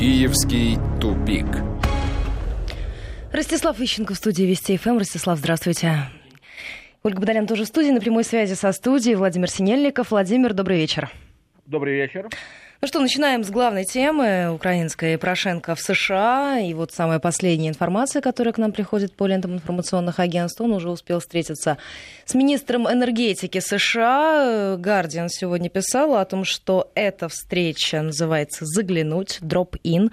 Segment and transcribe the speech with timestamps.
[0.00, 1.44] Киевский тупик.
[3.34, 4.96] Ростислав Ищенко в студии Вести ФМ.
[4.96, 6.08] Ростислав, здравствуйте.
[7.02, 9.14] Ольга Бадалян тоже в студии, на прямой связи со студией.
[9.16, 10.10] Владимир Синельников.
[10.10, 11.10] Владимир, добрый вечер.
[11.66, 12.30] Добрый вечер.
[12.82, 16.60] Ну что, начинаем с главной темы украинской Порошенко в США.
[16.60, 20.88] И вот самая последняя информация, которая к нам приходит по лентам информационных агентств, он уже
[20.88, 21.76] успел встретиться
[22.24, 24.76] с министром энергетики США.
[24.78, 30.10] Гардиан сегодня писала о том, что эта встреча называется «Заглянуть», «Drop-in».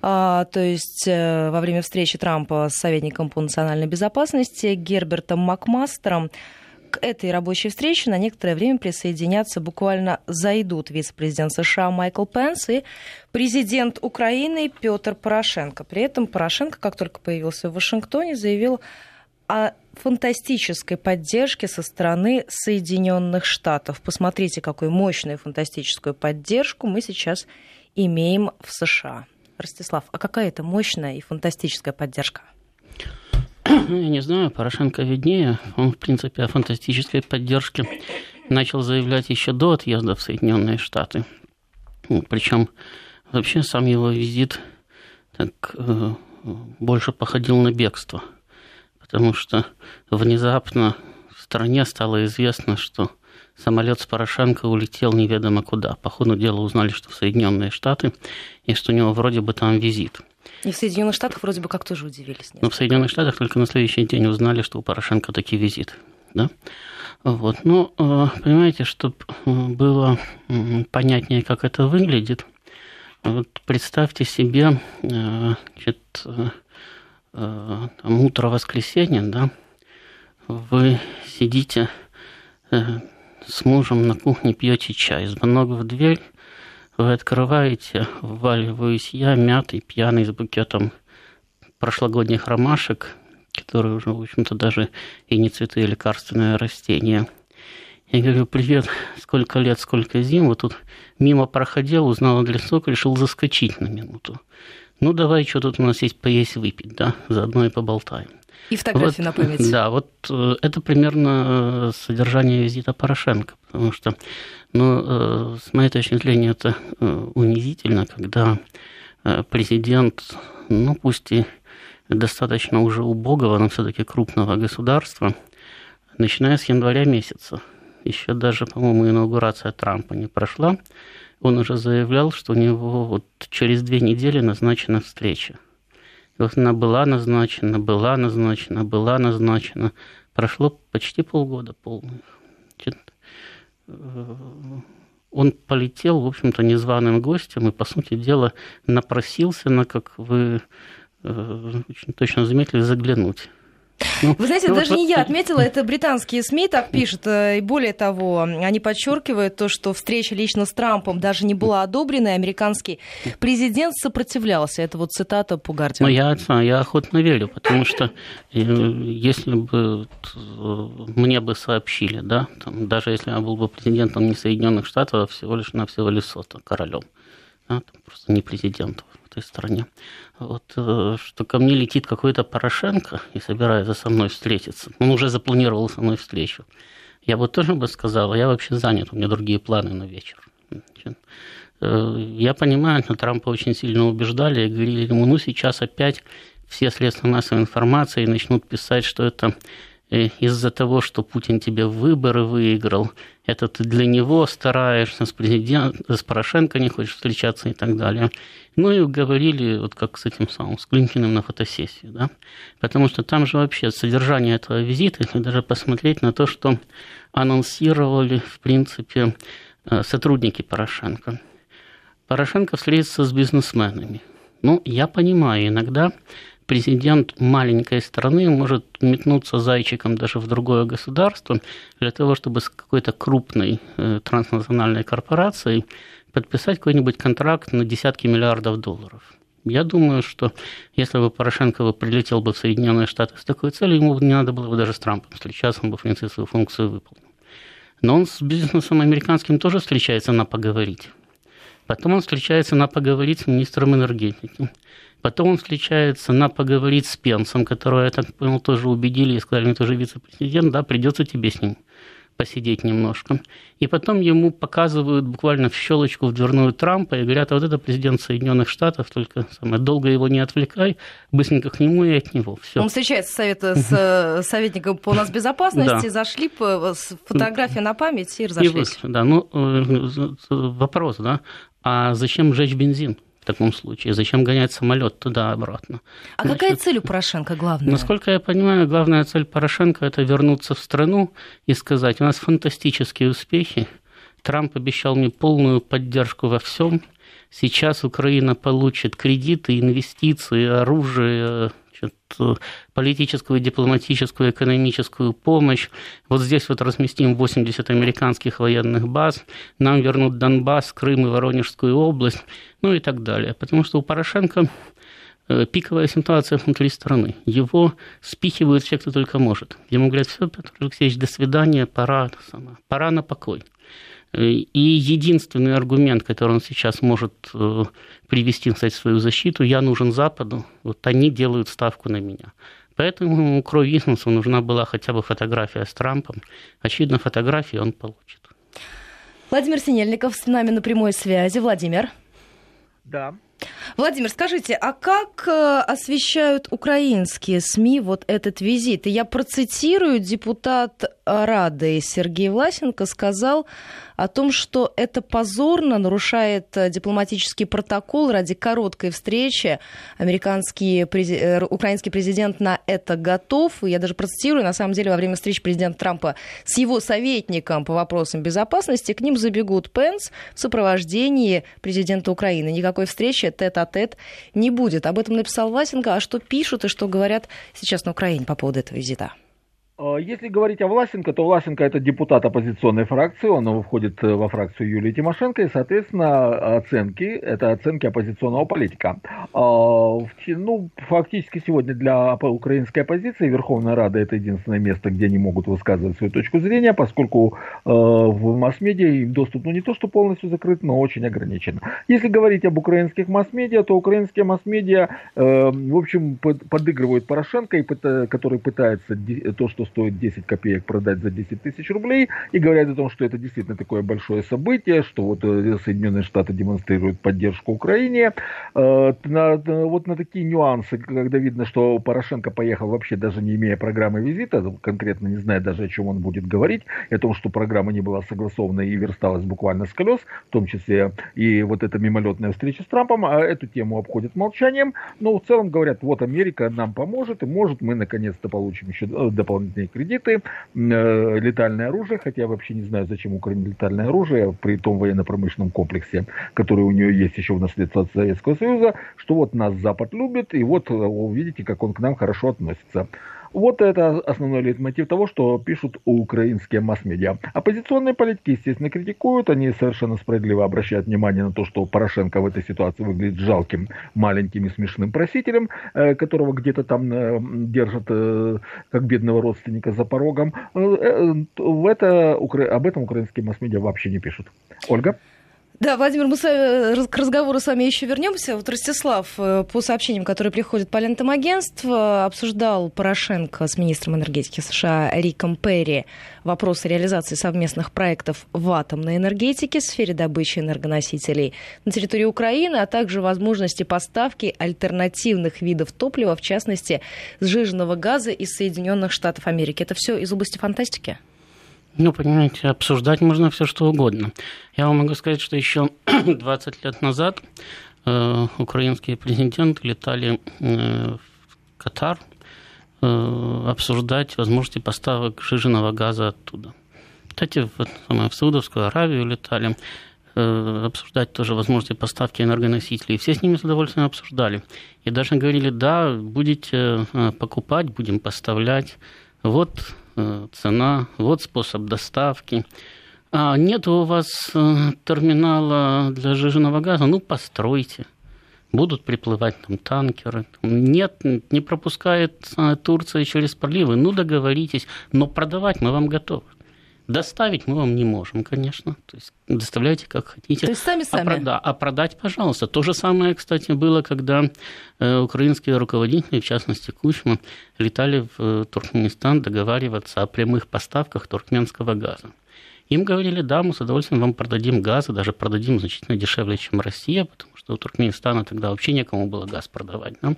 [0.00, 6.30] А, то есть э, во время встречи Трампа с советником по национальной безопасности Гербертом Макмастером
[6.88, 12.84] к этой рабочей встрече на некоторое время присоединятся, буквально зайдут вице-президент США Майкл Пенс и
[13.30, 15.84] президент Украины Петр Порошенко.
[15.84, 18.80] При этом Порошенко, как только появился в Вашингтоне, заявил
[19.46, 24.00] о фантастической поддержке со стороны Соединенных Штатов.
[24.00, 27.46] Посмотрите, какую мощную фантастическую поддержку мы сейчас
[27.94, 29.26] имеем в США.
[29.58, 32.42] Ростислав, а какая это мощная и фантастическая поддержка?
[33.68, 35.58] Ну, я не знаю, Порошенко виднее.
[35.76, 37.86] Он, в принципе, о фантастической поддержке
[38.48, 41.24] начал заявлять еще до отъезда в Соединенные Штаты.
[42.08, 42.68] Ну, Причем
[43.30, 44.60] вообще сам его визит
[45.36, 46.14] так э,
[46.80, 48.22] больше походил на бегство.
[48.98, 49.66] Потому что
[50.10, 50.96] внезапно
[51.34, 53.10] в стране стало известно, что
[53.56, 55.94] самолет с Порошенко улетел неведомо куда.
[55.94, 58.12] По ходу дела узнали, что в Соединенные Штаты,
[58.64, 60.20] и что у него вроде бы там визит.
[60.64, 62.50] И в Соединенных Штатах вроде бы как тоже удивились.
[62.60, 65.96] Но в Соединенных Штатах только на следующий день узнали, что у Порошенко таки визит.
[66.34, 66.50] Да?
[67.24, 67.64] Вот.
[67.64, 70.18] Ну, понимаете, чтобы было
[70.90, 72.44] понятнее, как это выглядит,
[73.22, 76.26] вот представьте себе, значит,
[77.32, 79.50] там, утро воскресенья, да,
[80.46, 81.88] вы сидите
[82.70, 86.20] с мужем на кухне, пьете чай, звонок в дверь,
[86.98, 90.92] вы открываете, вваливаюсь я, мятый, пьяный, с букетом
[91.78, 93.14] прошлогодних ромашек,
[93.54, 94.88] которые уже, в общем-то, даже
[95.28, 97.28] и не цветы, а лекарственное растение.
[98.10, 98.88] Я говорю, привет,
[99.20, 100.76] сколько лет, сколько зим, вот тут
[101.18, 104.40] мимо проходил, узнал адресок, решил заскочить на минуту.
[104.98, 108.28] Ну, давай, что тут у нас есть поесть, выпить, да, заодно и поболтаем.
[108.70, 109.70] И фотографии вот, на память.
[109.70, 114.14] Да, вот э, это примерно содержание визита Порошенко, потому что,
[114.72, 118.58] ну, с моей точки зрения, это э, унизительно, когда
[119.24, 120.36] э, президент,
[120.68, 121.46] ну, пусть и
[122.08, 125.34] достаточно уже убогого, но все-таки крупного государства,
[126.18, 127.62] начиная с января месяца,
[128.04, 130.76] еще даже, по-моему, инаугурация Трампа не прошла,
[131.40, 135.58] он уже заявлял, что у него вот через две недели назначена встреча.
[136.38, 139.92] И вот она была назначена, была назначена, была назначена.
[140.34, 142.37] Прошло почти полгода полных.
[145.30, 148.52] Он полетел, в общем-то, незваным гостем и, по сути дела,
[148.86, 150.62] напросился на, как вы
[151.22, 153.50] э, очень точно заметили, заглянуть.
[154.22, 157.26] Ну, Вы знаете, ну, даже вот, не я отметила, это британские СМИ так пишут.
[157.26, 161.82] Э, и более того, они подчеркивают то, что встреча лично с Трампом даже не была
[161.82, 163.00] одобрена, и американский
[163.38, 164.82] президент сопротивлялся.
[164.82, 166.10] Это вот цитата по Гардиану.
[166.10, 168.12] Ну, я, я охотно верю, потому что
[168.52, 170.38] э, если бы э,
[171.16, 175.26] мне бы сообщили, да, там, даже если я был бы президентом не Соединенных Штатов, а
[175.26, 177.02] всего лишь на всего Лесота, королем,
[177.68, 179.86] да, просто не президентом в этой стране
[180.38, 184.90] вот, э, что ко мне летит какой-то Порошенко и собирается со мной встретиться.
[184.98, 186.64] Он уже запланировал со мной встречу.
[187.22, 190.38] Я бы тоже бы сказал, я вообще занят, у меня другие планы на вечер.
[191.80, 196.22] Э, я понимаю, что Трампа очень сильно убеждали и говорили ему, ну сейчас опять
[196.66, 199.54] все средства массовой информации начнут писать, что это
[200.10, 203.12] из-за того, что Путин тебе выборы выиграл,
[203.44, 208.30] это ты для него стараешься, с, президент, с Порошенко не хочешь встречаться и так далее.
[208.76, 212.30] Ну и говорили, вот как с этим самым, с Клинкиным на фотосессии, да,
[212.80, 216.78] потому что там же вообще содержание этого визита, если даже посмотреть на то, что
[217.32, 219.34] анонсировали, в принципе,
[219.84, 221.40] э, сотрудники Порошенко.
[222.28, 224.20] Порошенко встретится с бизнесменами.
[224.62, 226.12] Ну, я понимаю, иногда
[226.68, 231.60] президент маленькой страны может метнуться зайчиком даже в другое государство
[231.98, 235.86] для того, чтобы с какой-то крупной э, транснациональной корпорацией
[236.30, 239.22] подписать какой-нибудь контракт на десятки миллиардов долларов.
[239.64, 240.52] Я думаю, что
[240.94, 244.52] если бы Порошенко прилетел бы в Соединенные Штаты с такой целью, ему бы не надо
[244.52, 247.24] было бы даже с Трампом встречаться, он бы, в принципе, свою функцию выполнил.
[248.02, 251.08] Но он с бизнесом американским тоже встречается на поговорить.
[251.86, 254.70] Потом он встречается на поговорить с министром энергетики.
[255.22, 259.66] Потом он встречается на поговорить с Пенсом, которого, я так понял, тоже убедили и сказали,
[259.66, 261.76] ну, ты же вице-президент, да, придется тебе с ним
[262.38, 263.40] посидеть немножко.
[263.80, 267.78] И потом ему показывают буквально в щелочку в дверную Трампа и говорят, а вот это
[267.78, 270.96] президент Соединенных Штатов, только самое, долго его не отвлекай,
[271.32, 272.56] быстренько к нему и от него.
[272.62, 272.80] Все.
[272.80, 276.10] Он встречается с, совета, с э, советником по нас безопасности, да.
[276.10, 278.98] зашли с фотографией на память и разошлись.
[279.02, 281.40] И да, ну, э, вопрос, да,
[281.82, 283.18] а зачем сжечь бензин?
[283.48, 284.14] Таком случае?
[284.14, 286.00] Зачем гонять самолет туда-обратно?
[286.36, 287.90] А Значит, какая цель у Порошенко главная?
[287.90, 291.32] Насколько я понимаю, главная цель Порошенко– это вернуться в страну
[291.66, 293.88] и сказать, у нас фантастические успехи,
[294.42, 297.02] Трамп обещал мне полную поддержку во всем,
[297.50, 302.60] сейчас Украина получит кредиты, инвестиции, оружие, значит,
[302.94, 305.88] политическую, дипломатическую, экономическую помощь.
[306.28, 309.44] Вот здесь вот разместим 80 американских военных баз,
[309.78, 312.44] нам вернут Донбасс, Крым и Воронежскую область,
[312.82, 313.54] ну и так далее.
[313.54, 314.70] Потому что у Порошенко
[315.48, 317.36] э, пиковая ситуация внутри страны.
[317.44, 319.76] Его спихивают все, кто только может.
[319.90, 322.30] Ему говорят, все, Петр Алексеевич, до свидания, пора,
[322.88, 323.62] пора на покой.
[324.32, 327.84] И единственный аргумент, который он сейчас может э,
[328.28, 332.52] привести, кстати, в свою защиту, я нужен Западу, вот они делают ставку на меня.
[332.94, 336.42] Поэтому Крой Висмусу нужна была хотя бы фотография с Трампом.
[336.82, 338.40] Очевидно, фотографии он получит.
[339.50, 341.58] Владимир Синельников с нами на прямой связи.
[341.58, 342.10] Владимир.
[343.04, 343.34] Да.
[343.96, 349.06] Владимир, скажите, а как э, освещают украинские СМИ вот этот визит?
[349.06, 353.66] И я процитирую, депутат Рады Сергей Власенко сказал
[354.18, 359.78] о том, что это позорно, нарушает э, дипломатический протокол ради короткой встречи.
[360.18, 363.74] Американский, э, украинский президент на это готов.
[363.82, 366.34] Я даже процитирую, на самом деле, во время встречи президента Трампа
[366.64, 372.72] с его советником по вопросам безопасности к ним забегут Пенс в сопровождении президента Украины.
[372.72, 374.16] Никакой встречи тет-а-тет
[374.52, 375.06] не будет.
[375.06, 376.16] Об этом написал Власенко.
[376.16, 379.32] А что пишут и что говорят сейчас на Украине по поводу этого визита?
[379.98, 384.48] А, если говорить о Власенко, то Власенко это депутат оппозиционной фракции, он входит э, во
[384.48, 389.18] фракцию Юлии Тимошенко, и, соответственно, оценки, это оценки оппозиционного политика.
[389.52, 395.66] А, ну, фактически сегодня для украинской оппозиции Верховная Рада это единственное место, где они могут
[395.66, 400.48] высказывать свою точку зрения, поскольку э, в масс-медиа им доступ, ну, не то, что полностью
[400.48, 401.80] закрыт, но очень ограничен.
[402.06, 407.82] Если говорить об украинских масс-медиа, то украинские масс-медиа, э, в общем, подыгрывают Порошенко,
[408.28, 409.18] который пытается
[409.56, 413.24] то, что стоит 10 копеек продать за 10 тысяч рублей, и говорят о том, что
[413.24, 418.32] это действительно такое большое событие, что вот э, Соединенные Штаты демонстрируют поддержку Украине.
[418.74, 424.20] Э, вот на такие нюансы, когда видно, что Порошенко поехал вообще даже не имея программы
[424.20, 427.92] визита, конкретно не зная даже о чем он будет говорить, и о том, что программа
[427.92, 432.52] не была согласована и версталась буквально с колес, в том числе и вот эта мимолетная
[432.52, 436.92] встреча с Трампом, а эту тему обходят молчанием, но в целом говорят, вот Америка нам
[436.92, 440.42] поможет, и может мы наконец-то получим еще э, дополнительные дополнительные кредиты,
[440.74, 445.70] э, летальное оружие, хотя я вообще не знаю, зачем Украине летальное оружие при том военно-промышленном
[445.70, 450.14] комплексе, который у нее есть еще в наследство от Советского Союза, что вот нас Запад
[450.14, 453.08] любит, и вот увидите, как он к нам хорошо относится.
[453.52, 457.38] Вот это основной лейтмотив того, что пишут украинские масс-медиа.
[457.54, 462.62] Оппозиционные политики, естественно, критикуют, они совершенно справедливо обращают внимание на то, что Порошенко в этой
[462.62, 468.58] ситуации выглядит жалким, маленьким и смешным просителем, э, которого где-то там э, держат э,
[468.90, 470.52] как бедного родственника за порогом.
[470.74, 474.46] В это, об этом украинские масс-медиа вообще не пишут.
[474.88, 475.18] Ольга?
[475.80, 478.56] Да, Владимир, мы с, к разговору с вами еще вернемся.
[478.56, 484.60] Вот Ростислав, э, по сообщениям, которые приходят по лентам агентства, обсуждал Порошенко с министром энергетики
[484.60, 486.04] США Риком Перри
[486.42, 492.86] вопросы реализации совместных проектов в атомной энергетике, в сфере добычи энергоносителей на территории Украины, а
[492.86, 497.02] также возможности поставки альтернативных видов топлива, в частности,
[497.40, 499.84] сжиженного газа из Соединенных Штатов Америки.
[499.84, 501.18] Это все из области фантастики?
[501.98, 504.30] Ну, понимаете, обсуждать можно все что угодно.
[504.76, 507.42] Я вам могу сказать, что еще 20 лет назад
[508.06, 512.20] э, украинские президенты летали э, в Катар
[513.02, 516.72] э, обсуждать возможности поставок жиженного газа оттуда.
[517.30, 519.76] Кстати, в, в Саудовскую Аравию летали
[520.36, 523.18] э, обсуждать тоже возможности поставки энергоносителей.
[523.18, 524.62] Все с ними с удовольствием обсуждали.
[525.02, 528.98] И даже говорили, да, будете э, покупать, будем поставлять.
[529.42, 529.96] Вот
[530.52, 532.64] цена, вот способ доставки.
[533.30, 537.06] А нет у вас э, терминала для сжиженного газа?
[537.06, 538.06] Ну, постройте.
[538.72, 540.46] Будут приплывать там танкеры.
[540.62, 543.96] Нет, не пропускает э, Турция через проливы.
[543.96, 544.86] Ну, договоритесь.
[545.12, 546.44] Но продавать мы вам готовы.
[547.08, 548.94] Доставить мы вам не можем, конечно.
[549.06, 550.66] То есть доставляйте как хотите.
[550.66, 551.22] То есть сами-сами?
[551.22, 552.66] А, прода- а продать, пожалуйста.
[552.66, 554.50] То же самое, кстати, было, когда
[554.98, 557.38] э, украинские руководители, в частности Кучма,
[557.78, 562.30] летали в э, Туркменистан договариваться о прямых поставках туркменского газа.
[562.90, 566.80] Им говорили, да, мы с удовольствием вам продадим газ, и даже продадим значительно дешевле, чем
[566.82, 570.16] Россия, потому что у Туркменистана тогда вообще некому было газ продавать.
[570.20, 570.36] Да?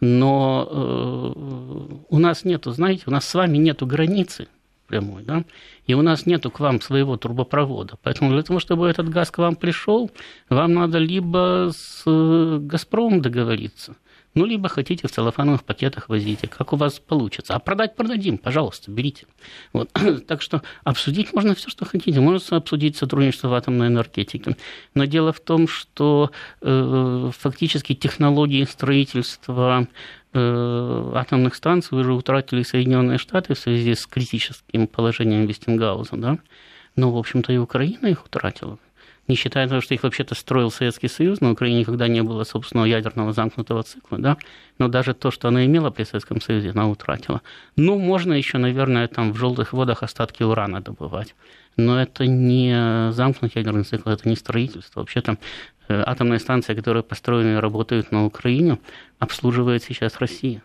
[0.00, 4.48] Но э, у нас нету, знаете, у нас с вами нету границы
[4.92, 5.44] прямой, да,
[5.86, 7.96] и у нас нету к вам своего трубопровода.
[8.02, 10.10] Поэтому для того, чтобы этот газ к вам пришел,
[10.50, 13.96] вам надо либо с э, «Газпромом» договориться,
[14.34, 17.54] ну, либо хотите в целлофановых пакетах возите, как у вас получится.
[17.54, 19.26] А продать продадим, пожалуйста, берите.
[19.72, 19.90] Вот.
[20.26, 22.20] Так что обсудить можно все, что хотите.
[22.20, 24.56] Можно обсудить сотрудничество в атомной энергетике.
[24.94, 26.30] Но дело в том, что
[26.62, 29.86] э, фактически технологии строительства
[30.34, 36.38] атомных станций уже утратили Соединенные Штаты в связи с критическим положением Вестингауза, да?
[36.96, 38.78] Но, в общем-то, и Украина их утратила
[39.28, 42.86] не считая того, что их вообще-то строил Советский Союз, на Украине никогда не было собственного
[42.86, 44.36] ядерного замкнутого цикла, да,
[44.78, 47.40] но даже то, что она имела при Советском Союзе, она утратила.
[47.76, 51.34] Ну, можно еще, наверное, там в желтых водах остатки урана добывать,
[51.76, 55.00] но это не замкнутый ядерный цикл, это не строительство.
[55.00, 55.38] Вообще-то
[55.88, 58.78] э, атомные станции, которые построены и работают на Украине,
[59.18, 60.62] обслуживает сейчас Россия.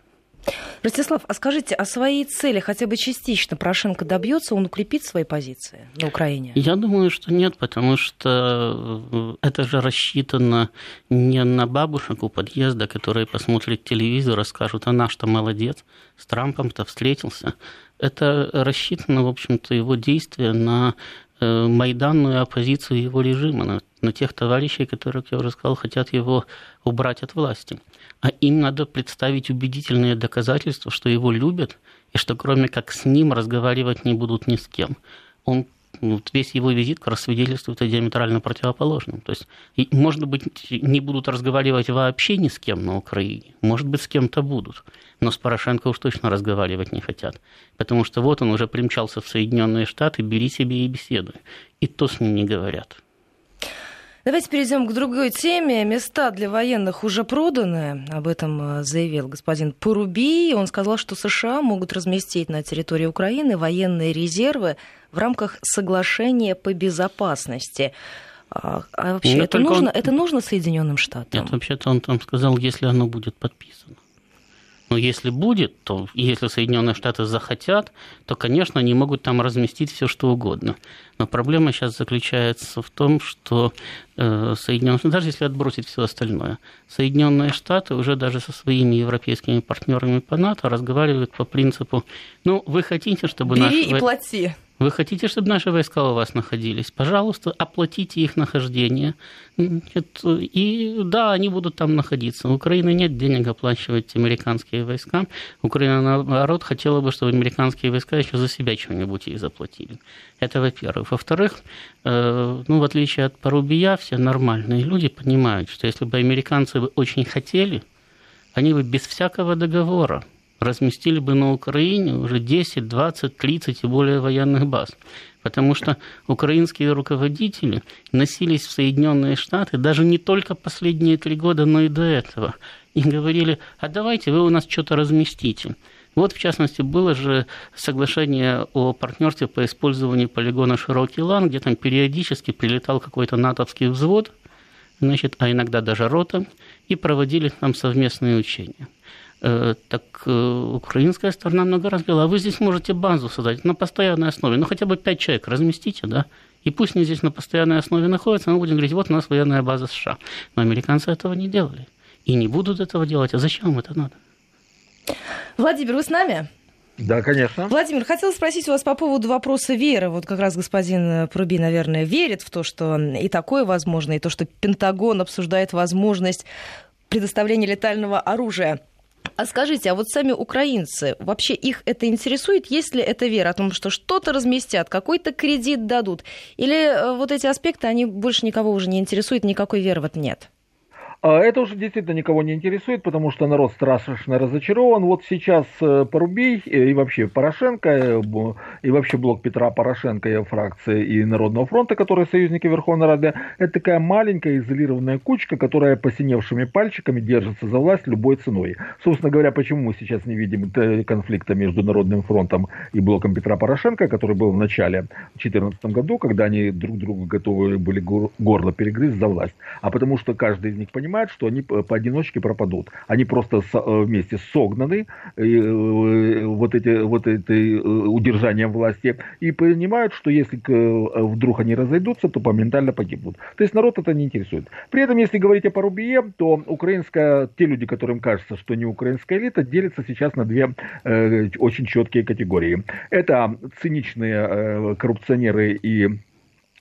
[0.82, 5.88] Ростислав, а скажите, о своей цели хотя бы частично Порошенко добьется, он укрепит свои позиции
[6.00, 6.52] на Украине?
[6.54, 10.70] Я думаю, что нет, потому что э, это же рассчитано
[11.10, 15.84] не на бабушек у подъезда, которые посмотрят телевизор и скажут, а наш-то молодец,
[16.16, 17.54] с Трампом-то встретился.
[17.98, 20.94] Это рассчитано, в общем-то, его действия на
[21.40, 26.46] э, майданную оппозицию его режима, на, на тех товарищей, которых, я уже сказал, хотят его
[26.84, 27.78] убрать от власти
[28.20, 31.78] а им надо представить убедительные доказательства, что его любят,
[32.12, 34.96] и что кроме как с ним разговаривать не будут ни с кем.
[35.44, 35.66] Он
[36.00, 39.20] вот весь его визит как раз свидетельствует о диаметрально противоположном.
[39.20, 44.02] То есть, может быть, не будут разговаривать вообще ни с кем на Украине, может быть,
[44.02, 44.84] с кем-то будут,
[45.20, 47.40] но с Порошенко уж точно разговаривать не хотят,
[47.76, 51.34] потому что вот он уже примчался в Соединенные Штаты, бери себе и беседуй,
[51.80, 52.96] и то с ним не говорят.
[54.24, 55.84] Давайте перейдем к другой теме.
[55.84, 58.04] Места для военных уже проданы.
[58.10, 60.52] Об этом э, заявил господин Поруби.
[60.54, 64.76] Он сказал, что США могут разместить на территории Украины военные резервы
[65.12, 67.94] в рамках соглашения по безопасности.
[68.50, 69.96] А, а вообще Нет, это нужно, он...
[69.96, 71.40] это нужно Соединенным Штатам?
[71.40, 73.94] Нет, вообще-то он там сказал, если оно будет подписано.
[74.90, 77.92] Но если будет, то если Соединенные Штаты захотят,
[78.26, 80.76] то, конечно, они могут там разместить все, что угодно.
[81.18, 83.72] Но проблема сейчас заключается в том, что
[84.16, 89.60] э, Соединенные Штаты, даже если отбросить все остальное, Соединенные Штаты уже даже со своими европейскими
[89.60, 92.04] партнерами по НАТО разговаривают по принципу,
[92.44, 93.56] ну, вы хотите, чтобы...
[93.56, 93.96] Бери наш...
[93.96, 94.54] и плати.
[94.78, 96.92] Вы хотите, чтобы наши войска у вас находились?
[96.92, 99.14] Пожалуйста, оплатите их нахождение.
[99.56, 102.48] И да, они будут там находиться.
[102.48, 105.26] У Украины нет денег оплачивать американские войска.
[105.62, 109.98] Украина, наоборот, хотела бы, чтобы американские войска еще за себя что-нибудь ей заплатили.
[110.38, 111.10] Это во-первых.
[111.10, 111.60] Во-вторых,
[112.04, 117.24] э, ну, в отличие от Порубия, все нормальные люди понимают, что если бы американцы очень
[117.24, 117.82] хотели,
[118.54, 120.24] они бы без всякого договора
[120.60, 124.90] разместили бы на Украине уже 10, 20, 30 и более военных баз.
[125.42, 125.96] Потому что
[126.26, 132.02] украинские руководители носились в Соединенные Штаты даже не только последние три года, но и до
[132.02, 132.54] этого.
[132.94, 135.76] И говорили, а давайте вы у нас что-то разместите.
[136.14, 137.46] Вот, в частности, было же
[137.76, 144.32] соглашение о партнерстве по использованию полигона Широкий Лан, где там периодически прилетал какой-то натовский взвод,
[144.98, 146.44] значит, а иногда даже рота,
[146.88, 148.88] и проводили там совместные учения.
[149.40, 153.74] Э, так э, украинская сторона много раз говорила, а вы здесь можете базу создать на
[153.74, 156.26] постоянной основе, ну хотя бы пять человек разместите, да,
[156.64, 159.62] и пусть они здесь на постоянной основе находятся, мы будем говорить, вот у нас военная
[159.62, 160.18] база США.
[160.56, 161.86] Но американцы этого не делали
[162.24, 163.32] и не будут этого делать.
[163.32, 164.12] А зачем это надо?
[165.56, 166.48] Владимир, вы с нами?
[166.98, 167.68] Да, конечно.
[167.68, 170.08] Владимир, хотел спросить у вас по поводу вопроса веры.
[170.08, 174.30] Вот как раз господин Пруби, наверное, верит в то, что и такое возможно, и то,
[174.30, 176.44] что Пентагон обсуждает возможность
[177.08, 178.80] предоставления летального оружия
[179.38, 182.66] а скажите, а вот сами украинцы, вообще их это интересует?
[182.66, 186.24] Есть ли эта вера о том, что что-то разместят, какой-то кредит дадут?
[186.56, 190.18] Или э, вот эти аспекты, они больше никого уже не интересуют, никакой веры в это
[190.18, 190.50] нет?
[191.20, 195.02] А это уже действительно никого не интересует, потому что народ страшно разочарован.
[195.04, 198.22] Вот сейчас э, Порубей и вообще Порошенко,
[198.82, 203.72] и вообще блок Петра Порошенко и фракции и Народного фронта, которые союзники Верховной Рады, это
[203.72, 208.76] такая маленькая изолированная кучка, которая посиневшими пальчиками держится за власть любой ценой.
[209.02, 210.70] Собственно говоря, почему мы сейчас не видим
[211.04, 216.44] конфликта между Народным фронтом и блоком Петра Порошенко, который был в начале 2014 году, когда
[216.44, 219.56] они друг другу готовы были горло перегрызть за власть.
[219.80, 222.90] А потому что каждый из них понимает, что они поодиночке пропадут.
[223.06, 230.12] Они просто э, вместе согнаны э, вот эти вот это э, удержанием власти и понимают,
[230.12, 233.36] что если вдруг они разойдутся, то моментально погибнут.
[233.56, 234.68] То есть народ это не интересует.
[234.90, 239.38] При этом, если говорить о Порубие, то украинская, те люди, которым кажется, что не украинская
[239.38, 240.74] элита, делятся сейчас на две
[241.04, 242.82] э, очень четкие категории.
[243.10, 246.18] Это циничные э, коррупционеры и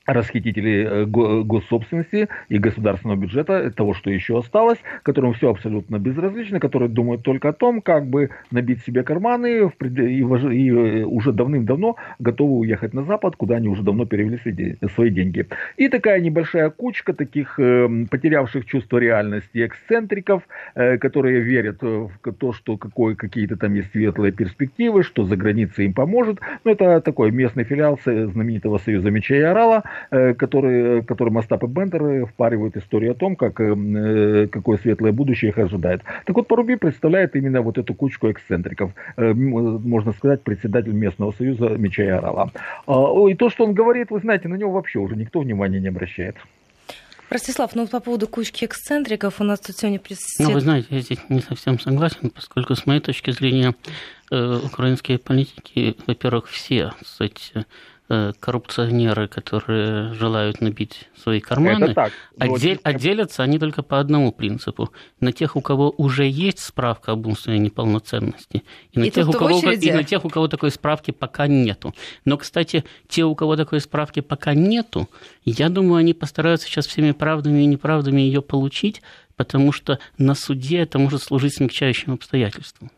[0.07, 6.89] расхитители э, госсобственности и государственного бюджета, того, что еще осталось, которым все абсолютно безразлично, которые
[6.89, 12.93] думают только о том, как бы набить себе карманы и э, уже давным-давно готовы уехать
[12.93, 15.45] на Запад, куда они уже давно перевели свои деньги.
[15.75, 22.09] И такая небольшая кучка таких э, потерявших чувство реальности эксцентриков, которые верят в
[22.39, 26.39] то, что какой, какие-то там есть светлые перспективы, что за границей им поможет.
[26.63, 31.67] Но это такой местный филиал знаменитого Союза Меча и Орала, Э, который, которым Остап и
[31.67, 36.01] Бендер впаривают историю о том, как, э, какое светлое будущее их ожидает.
[36.25, 41.69] Так вот, Поруби представляет именно вот эту кучку эксцентриков, э, можно сказать, председатель местного союза
[41.69, 42.51] Меча и Орала.
[42.85, 45.89] А, и то, что он говорит, вы знаете, на него вообще уже никто внимания не
[45.89, 46.35] обращает.
[47.29, 50.47] Ростислав, ну по поводу кучки эксцентриков у нас тут сегодня присутствует...
[50.47, 53.75] Ну, вы знаете, я здесь не совсем согласен, поскольку с моей точки зрения
[54.31, 57.63] украинские политики, во-первых, все, кстати, Э,
[58.07, 64.91] коррупционеры, которые желают набить свои карманы, так, отдель, отделятся они только по одному принципу.
[65.19, 69.33] На тех, у кого уже есть справка об умственной неполноценности, и на, и тех, у
[69.33, 71.93] кого, и на тех, у кого такой справки пока нету.
[72.23, 75.09] Но, кстати, те, у кого такой справки пока нету,
[75.43, 79.01] я думаю, они постараются сейчас всеми правдами и неправдами ее получить,
[79.35, 82.89] потому что на суде это может служить смягчающим обстоятельством.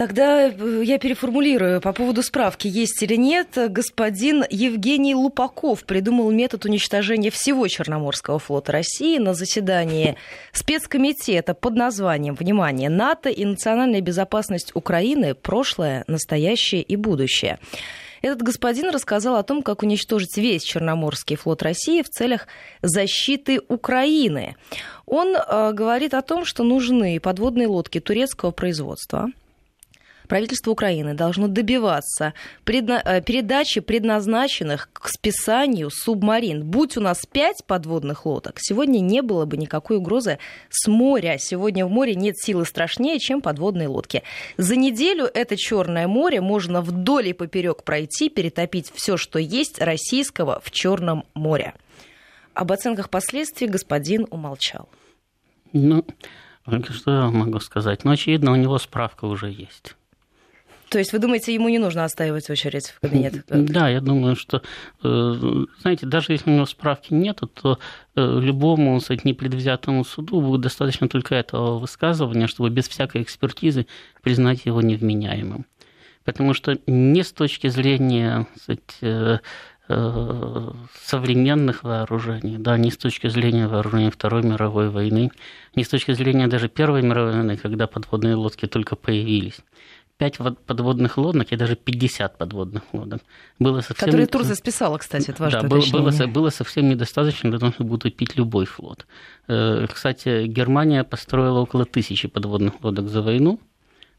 [0.00, 3.48] Тогда э, я переформулирую по поводу справки, есть или нет.
[3.68, 10.16] Господин Евгений Лупаков придумал метод уничтожения всего Черноморского флота России на заседании
[10.54, 17.58] спецкомитета под названием, внимание, НАТО и национальная безопасность Украины, прошлое, настоящее и будущее.
[18.22, 22.46] Этот господин рассказал о том, как уничтожить весь Черноморский флот России в целях
[22.80, 24.56] защиты Украины.
[25.04, 29.28] Он э, говорит о том, что нужны подводные лодки турецкого производства–
[30.30, 36.62] правительство Украины должно добиваться предна- э, передачи предназначенных к списанию субмарин.
[36.64, 40.38] Будь у нас пять подводных лодок, сегодня не было бы никакой угрозы
[40.68, 41.36] с моря.
[41.38, 44.22] Сегодня в море нет силы страшнее, чем подводные лодки.
[44.56, 50.60] За неделю это Черное море можно вдоль и поперек пройти, перетопить все, что есть российского
[50.62, 51.74] в Черном море.
[52.54, 54.88] Об оценках последствий господин умолчал.
[55.72, 56.04] Ну,
[56.90, 58.04] что я могу сказать?
[58.04, 59.96] Ну, очевидно, у него справка уже есть.
[60.90, 63.44] То есть вы думаете, ему не нужно отстаивать очередь в кабинет?
[63.48, 64.60] Да, я думаю, что,
[65.04, 67.78] э, знаете, даже если у него справки нет, то
[68.16, 73.86] э, любому, кстати, непредвзятому суду будет достаточно только этого высказывания, чтобы без всякой экспертизы
[74.20, 75.64] признать его невменяемым.
[76.24, 79.40] Потому что не с точки зрения кстати,
[79.88, 80.70] э,
[81.04, 85.30] современных вооружений, да, не с точки зрения вооружений Второй мировой войны,
[85.76, 89.60] не с точки зрения даже Первой мировой войны, когда подводные лодки только появились.
[90.20, 93.22] 5 подводных лодок и даже 50 подводных лодок.
[93.58, 94.06] Было совсем...
[94.06, 97.94] Которые Турция списала, кстати, это важно Да, было, было, было совсем недостаточно для того, чтобы
[97.94, 99.06] утопить любой флот.
[99.48, 103.60] Э, кстати, Германия построила около тысячи подводных лодок за войну,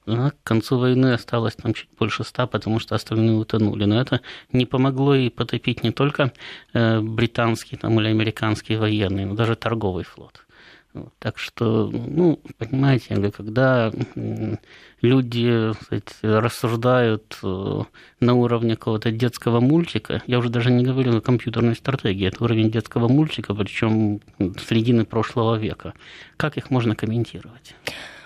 [0.08, 3.86] а к концу войны осталось там чуть больше ста, потому что остальные утонули.
[3.86, 6.34] Но это не помогло и потопить не только
[6.74, 10.42] э, британский там, или американский военный, но даже торговый флот.
[11.20, 13.92] Так что, ну, понимаете, когда
[15.02, 17.82] люди кстати, рассуждают э,
[18.20, 22.70] на уровне какого-то детского мультика, я уже даже не говорю о компьютерной стратегии, это уровень
[22.70, 25.94] детского мультика, причем середины прошлого века.
[26.38, 27.76] Как их можно комментировать?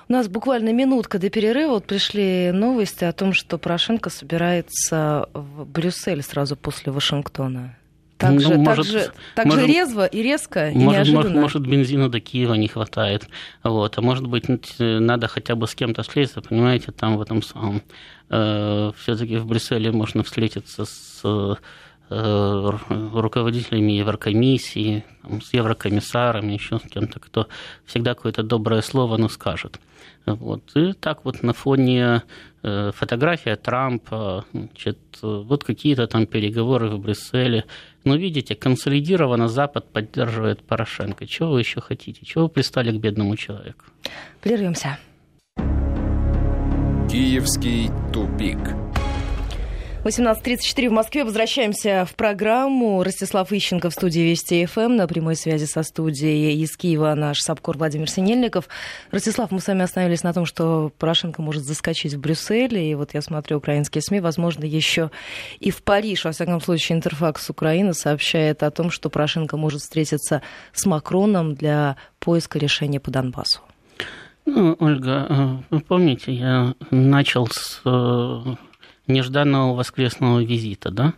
[0.08, 1.74] У нас буквально минутка до перерыва.
[1.74, 7.76] Вот пришли новости о том, что Порошенко собирается в Брюссель сразу после Вашингтона.
[8.18, 11.22] Так, ну, же, может, так, же, так может, же резво и резко, и может, неожиданно.
[11.22, 13.28] Может, может, бензина до Киева не хватает.
[13.62, 13.98] Вот.
[13.98, 14.46] А может быть,
[14.80, 17.82] надо хотя бы с кем-то встретиться, понимаете, там в этом самом...
[18.30, 21.56] Э, все таки в Брюсселе можно встретиться с э,
[22.10, 27.48] руководителями Еврокомиссии, там, с еврокомиссарами, еще с кем-то, кто
[27.86, 29.80] всегда какое-то доброе слово, но скажет.
[30.26, 30.64] Вот.
[30.76, 32.24] И так вот на фоне
[32.64, 37.66] э, фотография Трампа, значит, вот какие-то там переговоры в Брюсселе.
[38.06, 41.26] Но видите, консолидированно Запад поддерживает Порошенко.
[41.26, 42.24] Чего вы еще хотите?
[42.24, 43.86] Чего вы пристали к бедному человеку?
[44.42, 45.00] Прервемся.
[47.12, 48.60] Киевский тупик.
[50.06, 51.24] 18.34 в Москве.
[51.24, 53.02] Возвращаемся в программу.
[53.02, 54.96] Ростислав Ищенко в студии Вести ФМ.
[54.96, 58.70] На прямой связи со студией из Киева наш САПКОР Владимир Синельников.
[59.10, 62.78] Ростислав, мы с вами остановились на том, что Порошенко может заскочить в Брюссель.
[62.78, 65.10] И вот я смотрю украинские СМИ, возможно, еще
[65.60, 66.26] и в Париж.
[66.26, 71.96] Во всяком случае, Интерфакс Украины сообщает о том, что Порошенко может встретиться с Макроном для
[72.20, 73.62] поиска решения по Донбассу.
[74.46, 78.56] Ну, Ольга, э, вы помните, я начал с э,
[79.08, 81.14] нежданного воскресного визита, да?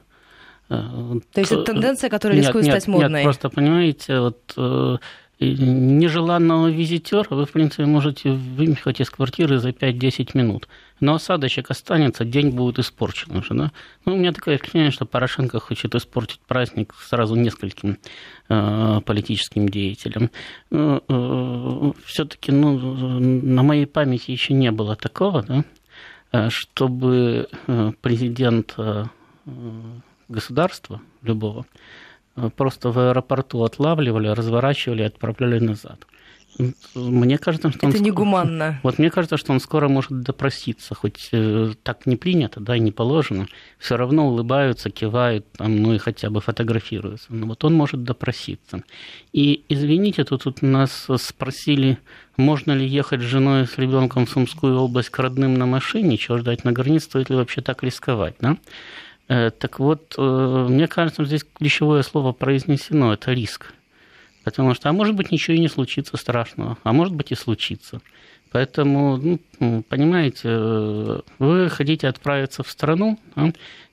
[0.69, 3.19] Э, То есть это тенденция, которая нет, рискует нет, стать модной?
[3.19, 4.97] Нет, просто понимаете, вот э,
[5.39, 10.67] нежеланного визитера вы, в принципе, можете вымехать из квартиры за 5-10 минут.
[10.99, 13.53] Но осадочек останется, день будет испорчен уже.
[13.53, 13.71] Да?
[14.05, 17.97] Ну, у меня такое впечатление, что Порошенко хочет испортить праздник сразу нескольким
[18.49, 20.31] э, политическим деятелям.
[20.71, 25.63] Ну, э, Все-таки ну, на моей памяти еще не было такого, да?
[26.31, 29.05] Э, чтобы э, президент э,
[30.27, 31.65] государства любого
[32.55, 36.05] просто в аэропорту отлавливали, разворачивали и отправляли назад.
[36.95, 38.03] Мне кажется, что это он...
[38.03, 38.79] негуманно.
[38.83, 42.79] Вот мне кажется, что он скоро может допроситься, хоть э, так не принято, да, и
[42.79, 43.47] не положено.
[43.77, 47.27] Все равно улыбаются, кивают, там, ну и хотя бы фотографируются.
[47.29, 48.83] Но вот он может допроситься.
[49.33, 51.97] И извините, тут, тут нас спросили,
[52.37, 56.17] можно ли ехать с женой и с ребенком в Сумскую область к родным на машине,
[56.17, 58.57] чего ждать на границе, стоит ли вообще так рисковать, да?
[59.27, 63.73] Э, так вот, э, мне кажется, здесь ключевое слово произнесено– это риск.
[64.47, 67.99] Потому что, а может быть, ничего и не случится страшного, а может быть и случится.
[68.49, 69.17] Поэтому,
[69.59, 73.19] ну, понимаете, вы хотите отправиться в страну,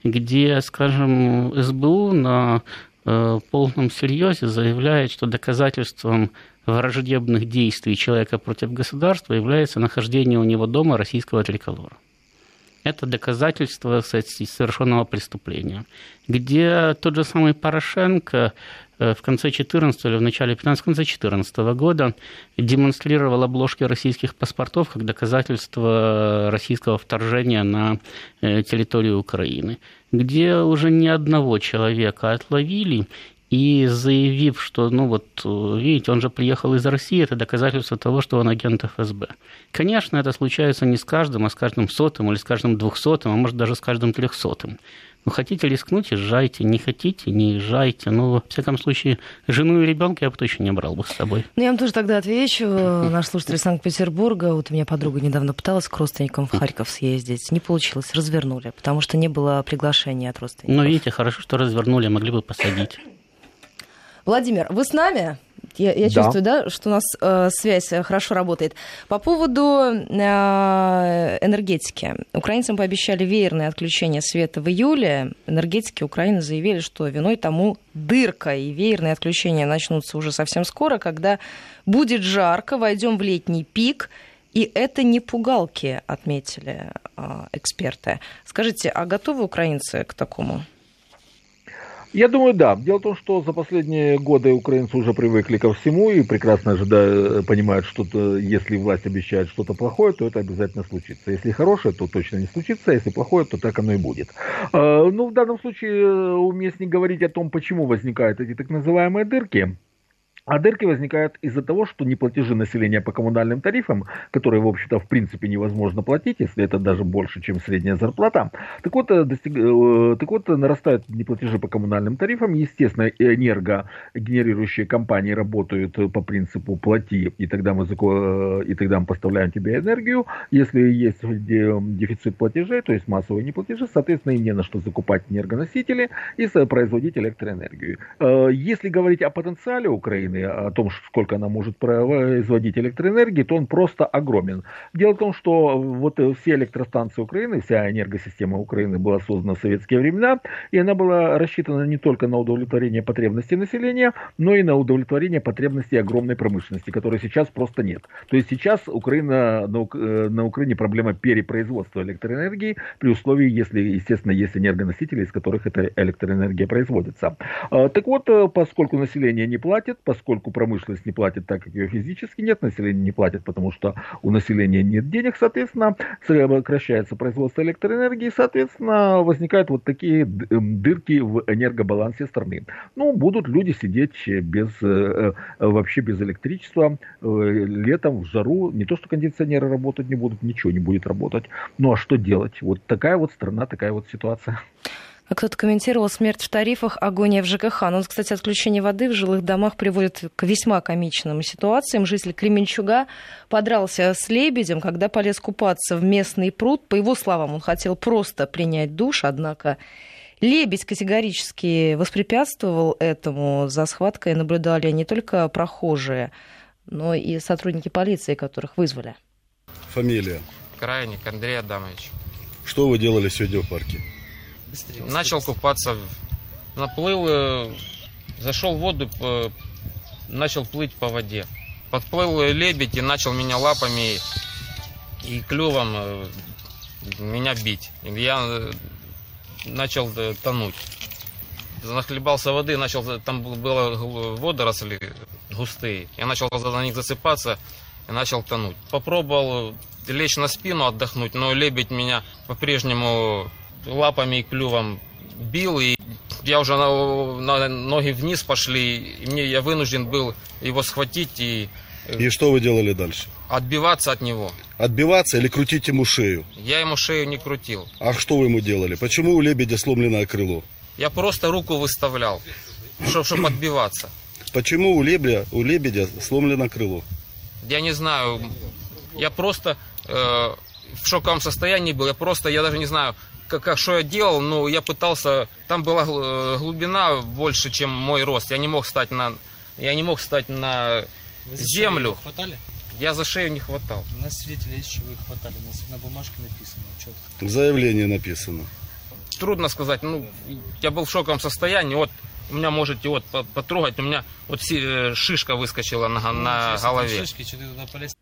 [0.05, 2.63] где, скажем, СБУ на
[3.05, 6.31] э, полном серьезе заявляет, что доказательством
[6.67, 11.97] враждебных действий человека против государства является нахождение у него дома российского триколора.
[12.85, 15.85] Это доказательство совершенного преступления.
[16.29, 18.51] Где тот же самый Порошенко Э,
[18.99, 22.15] в конце 14 или в начале 15 конце 14 года
[22.57, 27.99] демонстрировал обложки российских паспортов как доказательство российского вторжения на
[28.41, 29.79] э, территорию Украины,
[30.13, 33.07] где уже ни одного человека отловили
[33.51, 38.39] и заявив, что, ну вот, видите, он же приехал из России, это доказательство того, что
[38.39, 39.29] он агент ФСБ.
[39.71, 43.37] Конечно, это случается не с каждым, а с каждым сотым или с каждым двухсотым, а
[43.37, 44.79] может даже с каждым трехсотым.
[45.25, 46.65] Ну, хотите рискнуть, езжайте.
[46.65, 48.11] Не хотите, не езжайте.
[48.11, 51.47] Ну, во всяком случае, жену и ребенка я бы точно не брал бы с собой.
[51.57, 52.67] Ну, я вам тоже тогда отвечу.
[53.11, 57.51] Наш слушатель из Санкт-Петербурга, вот у меня подруга недавно пыталась к родственникам в Харьков съездить.
[57.51, 60.77] Не получилось, развернули, потому что не было приглашения от родственников.
[60.77, 62.99] Ну, видите, хорошо, что развернули, могли бы посадить.
[64.27, 65.39] Владимир, вы с нами?
[65.77, 66.15] Я, я да.
[66.15, 68.75] чувствую, да, что у нас э, связь э, хорошо работает.
[69.09, 72.15] По поводу э, энергетики.
[72.33, 75.33] Украинцам пообещали веерное отключение света в июле.
[75.47, 78.55] Энергетики Украины заявили, что виной тому дырка.
[78.55, 81.39] И веерные отключения начнутся уже совсем скоро, когда
[81.87, 84.11] будет жарко, войдем в летний пик.
[84.53, 88.21] И это не пугалки, отметили э, эксперты.
[88.45, 90.65] Скажите, а готовы украинцы к такому?
[92.15, 92.77] Я думаю, да.
[92.77, 97.45] Дело в том, что за последние годы украинцы уже привыкли ко всему и прекрасно ожидают,
[97.45, 98.05] понимают, что
[98.39, 101.33] если власть обещает что-то плохое, то это обязательно случится.
[101.33, 104.33] Если хорошее, то точно не случится, а если плохое, то так оно и будет.
[104.73, 109.77] А, ну, в данном случае уместнее говорить о том, почему возникают эти так называемые дырки.
[110.47, 115.09] А дырки возникают из-за того, что неплатежи населения по коммунальным тарифам, которые, в общем-то, в
[115.09, 118.51] принципе невозможно платить, если это даже больше, чем средняя зарплата,
[118.83, 119.57] так вот, э, достиг...
[119.57, 122.53] Э, так вот нарастают неплатежи по коммунальным тарифам.
[122.53, 129.51] Естественно, энергогенерирующие компании работают по принципу «плати, и тогда мы, э, и тогда мы поставляем
[129.51, 130.27] тебе энергию».
[130.51, 136.11] Если есть дефицит платежей, то есть массовые неплатежи, соответственно, им не на что закупать энергоносители
[136.37, 137.99] и производить электроэнергию.
[138.21, 143.67] Если говорить о потенциале Украины, Украины, о том, сколько она может производить электроэнергии, то он
[143.67, 144.63] просто огромен.
[144.95, 150.01] Дело в том, что вот все электростанции Украины, вся энергосистема Украины была создана в советские
[150.01, 150.41] времена,
[150.73, 155.97] и она была рассчитана не только на удовлетворение потребностей населения, но и на удовлетворение потребностей
[155.97, 158.03] огромной промышленности, которой сейчас просто нет.
[158.29, 164.57] То есть сейчас Украина, на, э, Украине проблема перепроизводства электроэнергии при условии, если, естественно, есть
[164.57, 167.37] энергоносители, из которых эта электроэнергия производится.
[167.71, 171.89] А, так вот, э, поскольку население не платит, поскольку промышленность не платит так, как ее
[171.89, 178.31] физически нет, население не платит, потому что у населения нет денег, соответственно, сокращается производство электроэнергии,
[178.35, 182.65] соответственно, возникают вот такие эм, дырки в энергобалансе страны.
[182.97, 189.09] Ну, будут люди сидеть без, э, вообще без электричества летом в жару, не то что
[189.09, 191.45] кондиционеры работать не будут, ничего не будет работать.
[191.79, 192.61] Ну а что делать?
[192.63, 194.61] Вот такая вот страна, такая вот ситуация.
[195.27, 197.83] А кто-то комментировал смерть в тарифах, агония в ЖКХ.
[197.91, 202.05] Ну, кстати, отключение воды в жилых домах приводит к весьма комичным ситуациям.
[202.05, 203.07] Житель Кременчуга
[203.49, 206.87] подрался с лебедем, когда полез купаться в местный пруд.
[206.89, 209.79] По его словам, он хотел просто принять душ, однако
[210.41, 213.69] Лебедь категорически воспрепятствовал этому.
[213.69, 216.33] За схваткой наблюдали не только прохожие,
[216.85, 219.15] но и сотрудники полиции, которых вызвали.
[219.95, 220.41] Фамилия?
[220.79, 222.11] Крайник Андрей Адамович.
[222.67, 224.01] Что вы делали сегодня в парке?
[225.07, 225.97] Начал купаться,
[226.77, 227.75] наплыл, э,
[228.41, 229.11] зашел в воду,
[230.29, 231.47] начал плыть по воде.
[231.91, 234.19] Подплыл лебедь и начал меня лапами
[235.23, 236.27] и клювом э,
[237.19, 237.91] меня бить.
[238.03, 238.73] Я э,
[239.67, 240.11] начал
[240.43, 240.75] тонуть.
[241.83, 243.95] Нахлебался воды, начал, там было
[244.37, 244.99] водоросли
[245.51, 246.09] густые.
[246.17, 247.59] Я начал на них засыпаться
[248.09, 248.77] и начал тонуть.
[248.91, 249.75] Попробовал
[250.07, 253.51] лечь на спину отдохнуть, но лебедь меня по-прежнему
[253.87, 255.01] лапами и клювом
[255.37, 255.97] бил, и
[256.45, 261.69] я уже на, на ноги вниз пошли, и мне я вынужден был его схватить и...
[262.07, 263.29] Э, и что вы делали дальше?
[263.49, 264.53] Отбиваться от него.
[264.79, 266.45] Отбиваться или крутить ему шею?
[266.57, 267.89] Я ему шею не крутил.
[267.99, 268.95] А что вы ему делали?
[268.95, 270.63] Почему у лебедя сломленное крыло?
[270.97, 272.41] Я просто руку выставлял,
[273.09, 274.11] чтобы чтоб отбиваться.
[274.53, 277.03] Почему у лебедя, у лебедя сломлено крыло?
[277.69, 278.41] Я не знаю.
[279.17, 282.07] Я просто э, в шоковом состоянии был.
[282.07, 283.17] Я просто, я даже не знаю,
[283.55, 285.49] как, как что я делал, но я пытался.
[285.69, 288.51] Там была э, глубина больше, чем мой рост.
[288.51, 289.35] Я не мог встать на,
[289.79, 291.05] я не мог встать на
[291.47, 292.17] Вы землю.
[292.23, 292.59] хватали?
[292.99, 294.05] Я за шею не хватал.
[294.19, 295.55] У нас свидетели есть, что вы их хватали.
[295.65, 296.85] У нас на бумажке написано.
[296.99, 297.45] Четко.
[297.45, 298.65] В заявлении написано.
[299.39, 300.03] Трудно сказать.
[300.03, 300.29] Ну,
[300.81, 301.95] я был в шоковом состоянии.
[301.95, 302.11] Вот
[302.51, 307.21] у меня можете вот потрогать, у меня вот э, шишка выскочила на, ну, на голове.
[307.21, 308.15] Шишки, что ты туда полез?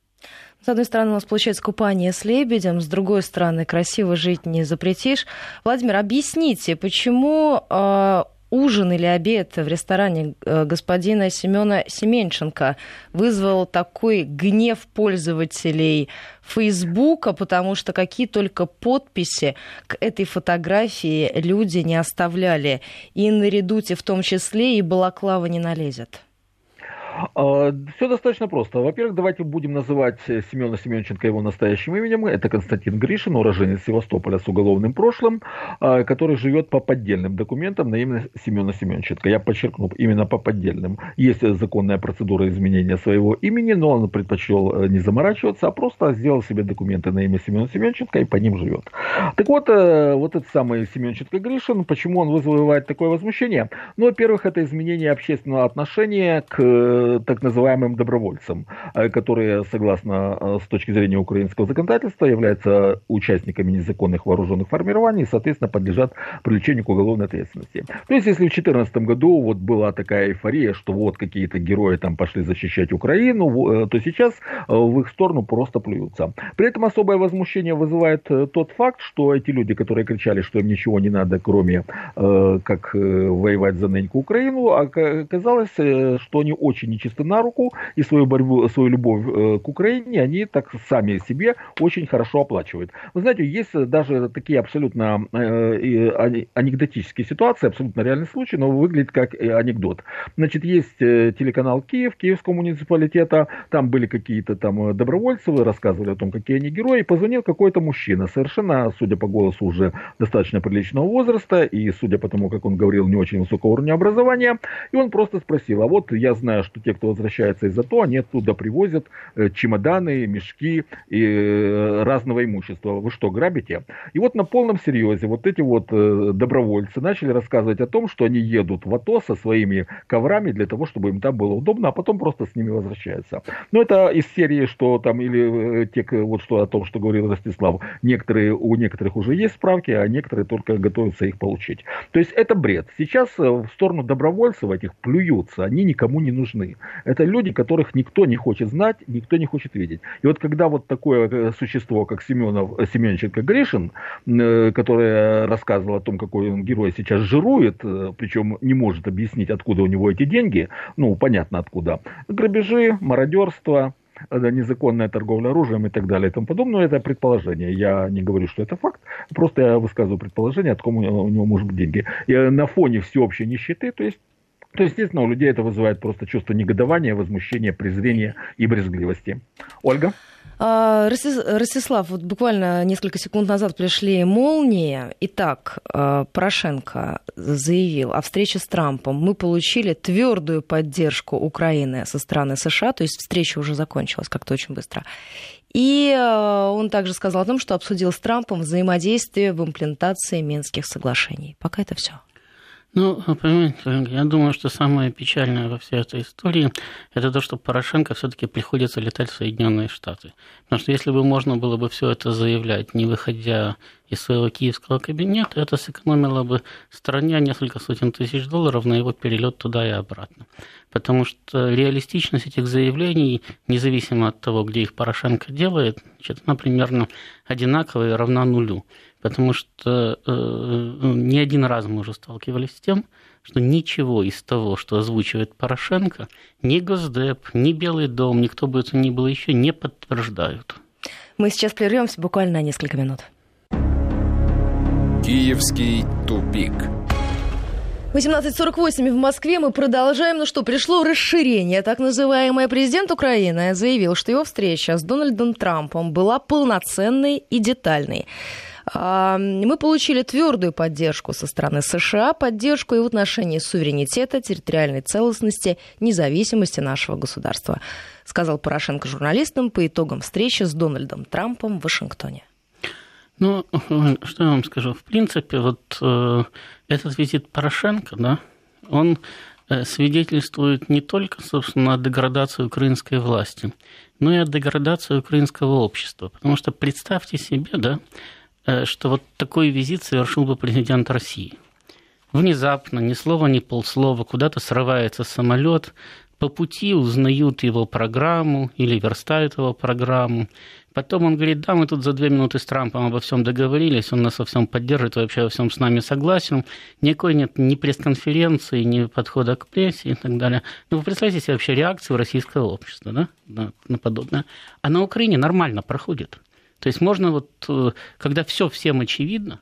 [0.64, 4.62] С одной стороны, у нас получается купание с лебедем, с другой стороны, красиво жить не
[4.62, 5.26] запретишь.
[5.64, 12.76] Владимир, объясните, почему э, ужин или обед в ресторане э, господина Семена Семенченко
[13.12, 16.08] вызвал такой гнев пользователей
[16.42, 19.56] Фейсбука, потому что какие только подписи
[19.88, 22.82] к этой фотографии люди не оставляли.
[23.14, 26.20] И на редуте в том числе и балаклава не налезет.
[27.34, 28.80] А, Все достаточно просто.
[28.80, 32.26] Во-первых, давайте будем называть Семена Семенченко его настоящим именем.
[32.26, 35.42] Это Константин Гришин, уроженец Севастополя с уголовным прошлым,
[35.80, 39.28] а, который живет по поддельным документам на имя Семена Семенченко.
[39.28, 40.98] Я подчеркну, именно по поддельным.
[41.16, 46.42] Есть законная процедура изменения своего имени, но он предпочел э, не заморачиваться, а просто сделал
[46.42, 48.90] себе документы на имя Семена Семенченко и по ним живет.
[49.36, 53.68] Так вот, э, вот этот самый Семенченко Гришин, почему он вызывает такое возмущение?
[53.96, 56.62] Ну, во-первых, это изменение общественного отношения к
[57.26, 64.26] так называемым добровольцам, э, которые, согласно э, с точки зрения украинского законодательства, являются участниками незаконных
[64.26, 66.12] вооруженных формирований и, соответственно, подлежат
[66.42, 67.84] привлечению к уголовной ответственности.
[68.08, 72.16] То есть, если в 2014 году вот была такая эйфория, что вот какие-то герои там
[72.16, 74.34] пошли защищать Украину, э, то сейчас
[74.68, 76.32] в их сторону просто плюются.
[76.56, 81.00] При этом особое возмущение вызывает тот факт, что эти люди, которые кричали, что им ничего
[81.00, 81.84] не надо, кроме
[82.14, 88.68] как воевать за ныньку Украину, оказалось, что они очень нечисто на руку, и свою борьбу,
[88.68, 92.90] свою любовь э, к Украине они так сами себе очень хорошо оплачивают.
[93.14, 99.34] Вы знаете, есть даже такие абсолютно э, анекдотические ситуации, абсолютно реальный случай, но выглядит как
[99.34, 100.04] анекдот.
[100.36, 106.30] Значит, есть э, телеканал Киев, Киевского муниципалитета, там были какие-то там добровольцы, рассказывали о том,
[106.30, 111.90] какие они герои, позвонил какой-то мужчина, совершенно, судя по голосу, уже достаточно приличного возраста, и
[111.90, 114.58] судя по тому, как он говорил, не очень высокого уровня образования,
[114.92, 118.18] и он просто спросил, а вот я знаю, что те, кто возвращается из АТО, они
[118.18, 122.92] оттуда привозят э, чемоданы, мешки и э, разного имущества.
[123.00, 123.84] Вы что, грабите?
[124.12, 128.38] И вот на полном серьезе вот эти вот добровольцы начали рассказывать о том, что они
[128.38, 132.18] едут в АТО со своими коврами для того, чтобы им там было удобно, а потом
[132.18, 133.42] просто с ними возвращаются.
[133.70, 137.80] Но это из серии, что там, или те, вот что о том, что говорил Ростислав,
[138.02, 141.84] некоторые, у некоторых уже есть справки, а некоторые только готовятся их получить.
[142.10, 142.88] То есть это бред.
[142.98, 146.71] Сейчас в сторону добровольцев этих плюются, они никому не нужны.
[147.04, 150.00] Это люди, которых никто не хочет знать, никто не хочет видеть.
[150.22, 153.92] И вот когда вот такое э, существо, как Семенов, э, Семенченко Гришин,
[154.26, 157.78] э, который рассказывал о том, какой он герой сейчас жирует,
[158.16, 162.00] причем не может объяснить, откуда у него эти деньги, ну, понятно откуда.
[162.28, 163.94] Грабежи, мародерство,
[164.30, 167.72] незаконная торговля оружием и так далее и тому подобное, это предположение.
[167.72, 169.00] Я не говорю, что это факт,
[169.34, 172.04] просто я высказываю предположение, откуда у него может быть деньги.
[172.26, 174.18] И на фоне всеобщей нищеты, то есть
[174.74, 179.40] то, естественно, у людей это вызывает просто чувство негодования, возмущения, презрения и брезгливости.
[179.82, 180.14] Ольга?
[180.58, 185.06] А, Ростислав, вот буквально несколько секунд назад пришли молнии.
[185.20, 189.16] Итак, а, Порошенко заявил о встрече с Трампом.
[189.16, 194.74] Мы получили твердую поддержку Украины со стороны США, то есть встреча уже закончилась как-то очень
[194.74, 195.04] быстро.
[195.74, 200.86] И а, он также сказал о том, что обсудил с Трампом взаимодействие в имплементации Минских
[200.86, 201.56] соглашений.
[201.58, 202.20] Пока это все.
[202.94, 206.70] Ну, понимаете, я думаю, что самое печальное во всей этой истории–
[207.14, 210.34] это то, что Порошенко все-таки приходится летать в Соединенные Штаты.
[210.64, 213.76] Потому что если бы можно было бы все это заявлять, не выходя
[214.10, 219.56] из своего киевского кабинета, это сэкономило бы стране несколько сотен тысяч долларов на его перелет
[219.56, 220.44] туда и обратно.
[220.90, 227.08] Потому что реалистичность этих заявлений, независимо от того, где их Порошенко делает, значит, она примерно
[227.46, 228.84] одинаковая и равна нулю.
[229.22, 233.04] Потому что э, ну, не один раз мы уже сталкивались с тем,
[233.42, 236.28] что ничего из того, что озвучивает Порошенко,
[236.60, 240.74] ни Госдеп, ни Белый дом, никто бы это ни было еще не подтверждают.
[241.38, 243.20] Мы сейчас прервемся буквально на несколько минут.
[245.24, 246.72] Киевский тупик.
[248.12, 250.38] 18.48 в Москве мы продолжаем.
[250.38, 251.80] Ну что, пришло расширение.
[251.80, 258.26] Так называемый президент Украины заявил, что его встреча с Дональдом Трампом была полноценной и детальной.
[258.94, 266.80] Мы получили твердую поддержку со стороны США, поддержку и в отношении суверенитета, территориальной целостности, независимости
[266.80, 267.80] нашего государства,
[268.24, 272.44] сказал Порошенко журналистам по итогам встречи с Дональдом Трампом в Вашингтоне.
[273.38, 273.66] Ну,
[274.22, 274.94] что я вам скажу?
[274.94, 276.44] В принципе, вот э,
[276.88, 278.38] этот визит Порошенко, да,
[278.88, 279.18] он
[279.68, 283.72] э, свидетельствует не только, собственно, о деградации украинской власти,
[284.20, 286.28] но и о деградации украинского общества.
[286.28, 287.98] Потому что представьте себе, да,
[288.64, 291.54] что вот такой визит совершил бы президент России.
[292.32, 295.92] Внезапно, ни слова, ни полслова, куда-то срывается самолет,
[296.38, 300.48] по пути узнают его программу или верстают его программу.
[300.92, 304.22] Потом он говорит, да, мы тут за две минуты с Трампом обо всем договорились, он
[304.22, 306.64] нас во всем поддерживает, вообще во всем с нами согласен.
[307.00, 310.62] Никакой нет ни пресс-конференции, ни подхода к прессе и так далее.
[310.90, 314.44] Ну, вы представляете себе вообще реакцию российского общества да, на, на подобное.
[314.80, 316.40] А на Украине нормально проходит.
[316.82, 319.60] То есть можно вот, э, когда все всем очевидно,